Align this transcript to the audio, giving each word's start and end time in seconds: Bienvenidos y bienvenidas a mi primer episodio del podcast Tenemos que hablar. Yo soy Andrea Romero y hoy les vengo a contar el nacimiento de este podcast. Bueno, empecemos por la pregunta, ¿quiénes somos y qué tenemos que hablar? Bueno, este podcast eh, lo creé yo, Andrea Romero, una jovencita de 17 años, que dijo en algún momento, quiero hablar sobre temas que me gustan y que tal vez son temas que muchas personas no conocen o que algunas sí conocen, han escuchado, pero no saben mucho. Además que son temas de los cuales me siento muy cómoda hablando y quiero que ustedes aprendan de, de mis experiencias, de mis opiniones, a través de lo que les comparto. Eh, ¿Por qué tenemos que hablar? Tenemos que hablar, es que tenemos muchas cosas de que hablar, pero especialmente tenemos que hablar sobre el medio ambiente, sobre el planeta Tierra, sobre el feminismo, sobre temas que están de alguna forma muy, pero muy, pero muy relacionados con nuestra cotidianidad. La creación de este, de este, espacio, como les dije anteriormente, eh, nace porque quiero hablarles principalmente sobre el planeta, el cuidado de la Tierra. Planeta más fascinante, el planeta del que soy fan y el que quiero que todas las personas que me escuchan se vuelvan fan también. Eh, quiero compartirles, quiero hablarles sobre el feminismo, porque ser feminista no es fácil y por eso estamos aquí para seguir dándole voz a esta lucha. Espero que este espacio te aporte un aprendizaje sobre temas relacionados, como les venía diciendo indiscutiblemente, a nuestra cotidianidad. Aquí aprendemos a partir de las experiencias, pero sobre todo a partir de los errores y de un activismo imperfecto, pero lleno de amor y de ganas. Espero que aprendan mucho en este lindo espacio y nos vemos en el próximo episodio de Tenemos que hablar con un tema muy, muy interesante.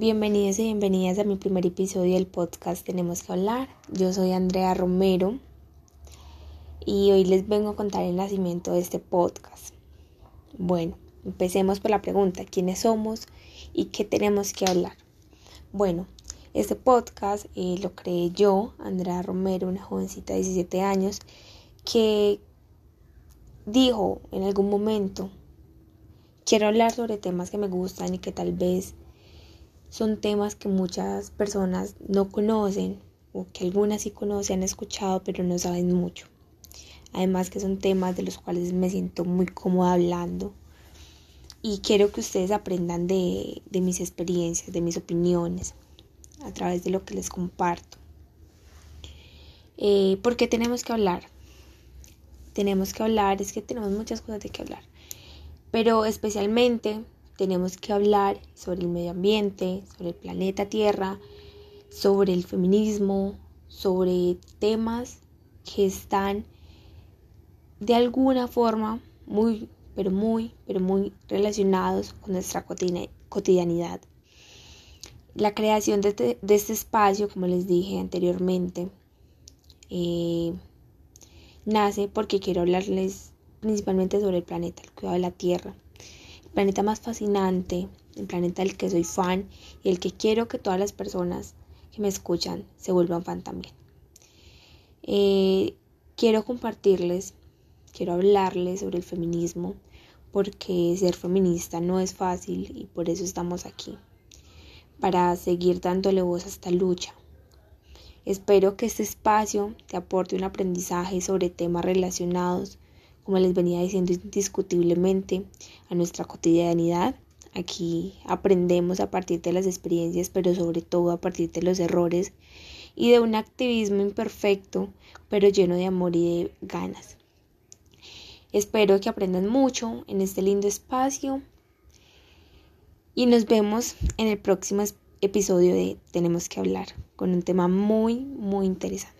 Bienvenidos 0.00 0.60
y 0.60 0.62
bienvenidas 0.62 1.18
a 1.18 1.24
mi 1.24 1.34
primer 1.34 1.66
episodio 1.66 2.14
del 2.14 2.28
podcast 2.28 2.86
Tenemos 2.86 3.24
que 3.24 3.32
hablar. 3.32 3.68
Yo 3.90 4.12
soy 4.12 4.30
Andrea 4.30 4.72
Romero 4.72 5.40
y 6.86 7.10
hoy 7.10 7.24
les 7.24 7.48
vengo 7.48 7.70
a 7.70 7.74
contar 7.74 8.04
el 8.04 8.14
nacimiento 8.14 8.70
de 8.70 8.78
este 8.78 9.00
podcast. 9.00 9.74
Bueno, 10.56 10.96
empecemos 11.24 11.80
por 11.80 11.90
la 11.90 12.00
pregunta, 12.00 12.44
¿quiénes 12.44 12.78
somos 12.78 13.26
y 13.72 13.86
qué 13.86 14.04
tenemos 14.04 14.52
que 14.52 14.66
hablar? 14.66 14.92
Bueno, 15.72 16.06
este 16.54 16.76
podcast 16.76 17.46
eh, 17.56 17.74
lo 17.82 17.96
creé 17.96 18.30
yo, 18.30 18.74
Andrea 18.78 19.22
Romero, 19.22 19.66
una 19.66 19.82
jovencita 19.82 20.32
de 20.32 20.42
17 20.42 20.80
años, 20.80 21.18
que 21.84 22.38
dijo 23.66 24.20
en 24.30 24.44
algún 24.44 24.70
momento, 24.70 25.28
quiero 26.46 26.68
hablar 26.68 26.92
sobre 26.92 27.16
temas 27.16 27.50
que 27.50 27.58
me 27.58 27.66
gustan 27.66 28.14
y 28.14 28.18
que 28.18 28.30
tal 28.30 28.52
vez 28.52 28.94
son 29.90 30.20
temas 30.20 30.54
que 30.54 30.68
muchas 30.68 31.30
personas 31.30 31.96
no 32.06 32.30
conocen 32.30 32.98
o 33.32 33.46
que 33.52 33.64
algunas 33.64 34.02
sí 34.02 34.10
conocen, 34.10 34.58
han 34.58 34.62
escuchado, 34.62 35.22
pero 35.24 35.44
no 35.44 35.58
saben 35.58 35.92
mucho. 35.92 36.26
Además 37.12 37.50
que 37.50 37.60
son 37.60 37.78
temas 37.78 38.16
de 38.16 38.22
los 38.22 38.38
cuales 38.38 38.72
me 38.72 38.90
siento 38.90 39.24
muy 39.24 39.46
cómoda 39.46 39.94
hablando 39.94 40.52
y 41.62 41.78
quiero 41.78 42.12
que 42.12 42.20
ustedes 42.20 42.50
aprendan 42.50 43.06
de, 43.06 43.62
de 43.70 43.80
mis 43.80 44.00
experiencias, 44.00 44.72
de 44.72 44.80
mis 44.80 44.96
opiniones, 44.96 45.74
a 46.44 46.52
través 46.52 46.84
de 46.84 46.90
lo 46.90 47.04
que 47.04 47.14
les 47.14 47.30
comparto. 47.30 47.98
Eh, 49.76 50.18
¿Por 50.22 50.36
qué 50.36 50.46
tenemos 50.48 50.82
que 50.84 50.92
hablar? 50.92 51.22
Tenemos 52.52 52.92
que 52.92 53.02
hablar, 53.02 53.40
es 53.40 53.52
que 53.52 53.62
tenemos 53.62 53.90
muchas 53.92 54.20
cosas 54.20 54.40
de 54.40 54.50
que 54.50 54.62
hablar, 54.62 54.82
pero 55.70 56.04
especialmente 56.04 57.04
tenemos 57.38 57.76
que 57.76 57.92
hablar 57.92 58.40
sobre 58.54 58.80
el 58.80 58.88
medio 58.88 59.12
ambiente, 59.12 59.84
sobre 59.96 60.08
el 60.08 60.16
planeta 60.16 60.68
Tierra, 60.68 61.20
sobre 61.88 62.32
el 62.32 62.44
feminismo, 62.44 63.36
sobre 63.68 64.36
temas 64.58 65.20
que 65.64 65.86
están 65.86 66.44
de 67.78 67.94
alguna 67.94 68.48
forma 68.48 69.00
muy, 69.26 69.68
pero 69.94 70.10
muy, 70.10 70.52
pero 70.66 70.80
muy 70.80 71.12
relacionados 71.28 72.12
con 72.12 72.32
nuestra 72.32 72.66
cotidianidad. 73.28 74.00
La 75.36 75.54
creación 75.54 76.00
de 76.00 76.08
este, 76.08 76.38
de 76.42 76.54
este, 76.56 76.72
espacio, 76.72 77.28
como 77.28 77.46
les 77.46 77.68
dije 77.68 78.00
anteriormente, 78.00 78.88
eh, 79.90 80.54
nace 81.64 82.08
porque 82.08 82.40
quiero 82.40 82.62
hablarles 82.62 83.30
principalmente 83.60 84.20
sobre 84.20 84.38
el 84.38 84.42
planeta, 84.42 84.82
el 84.82 84.90
cuidado 84.90 85.14
de 85.14 85.20
la 85.20 85.30
Tierra. 85.30 85.76
Planeta 86.54 86.82
más 86.82 87.00
fascinante, 87.00 87.88
el 88.16 88.26
planeta 88.26 88.62
del 88.62 88.76
que 88.76 88.90
soy 88.90 89.04
fan 89.04 89.48
y 89.82 89.90
el 89.90 90.00
que 90.00 90.10
quiero 90.10 90.48
que 90.48 90.58
todas 90.58 90.78
las 90.78 90.92
personas 90.92 91.54
que 91.92 92.02
me 92.02 92.08
escuchan 92.08 92.64
se 92.76 92.92
vuelvan 92.92 93.24
fan 93.24 93.42
también. 93.42 93.74
Eh, 95.02 95.74
quiero 96.16 96.44
compartirles, 96.44 97.34
quiero 97.92 98.14
hablarles 98.14 98.80
sobre 98.80 98.98
el 98.98 99.04
feminismo, 99.04 99.74
porque 100.32 100.94
ser 100.98 101.14
feminista 101.14 101.80
no 101.80 102.00
es 102.00 102.14
fácil 102.14 102.72
y 102.76 102.84
por 102.86 103.08
eso 103.08 103.24
estamos 103.24 103.64
aquí 103.66 103.96
para 105.00 105.34
seguir 105.36 105.80
dándole 105.80 106.22
voz 106.22 106.44
a 106.44 106.48
esta 106.48 106.70
lucha. 106.70 107.14
Espero 108.24 108.76
que 108.76 108.86
este 108.86 109.02
espacio 109.02 109.74
te 109.86 109.96
aporte 109.96 110.36
un 110.36 110.44
aprendizaje 110.44 111.20
sobre 111.20 111.50
temas 111.50 111.84
relacionados, 111.84 112.78
como 113.28 113.40
les 113.40 113.52
venía 113.52 113.82
diciendo 113.82 114.14
indiscutiblemente, 114.14 115.44
a 115.90 115.94
nuestra 115.94 116.24
cotidianidad. 116.24 117.14
Aquí 117.52 118.14
aprendemos 118.24 119.00
a 119.00 119.10
partir 119.10 119.42
de 119.42 119.52
las 119.52 119.66
experiencias, 119.66 120.30
pero 120.30 120.54
sobre 120.54 120.80
todo 120.80 121.10
a 121.10 121.20
partir 121.20 121.52
de 121.52 121.60
los 121.60 121.78
errores 121.78 122.32
y 122.96 123.10
de 123.10 123.20
un 123.20 123.34
activismo 123.34 124.00
imperfecto, 124.00 124.88
pero 125.28 125.50
lleno 125.50 125.74
de 125.74 125.84
amor 125.84 126.16
y 126.16 126.24
de 126.44 126.52
ganas. 126.62 127.18
Espero 128.50 128.98
que 128.98 129.10
aprendan 129.10 129.46
mucho 129.46 130.04
en 130.06 130.22
este 130.22 130.40
lindo 130.40 130.66
espacio 130.66 131.42
y 133.14 133.26
nos 133.26 133.44
vemos 133.44 133.96
en 134.16 134.28
el 134.28 134.38
próximo 134.38 134.84
episodio 135.20 135.74
de 135.74 135.98
Tenemos 136.12 136.48
que 136.48 136.60
hablar 136.60 136.86
con 137.14 137.34
un 137.34 137.42
tema 137.42 137.68
muy, 137.68 138.20
muy 138.20 138.64
interesante. 138.64 139.17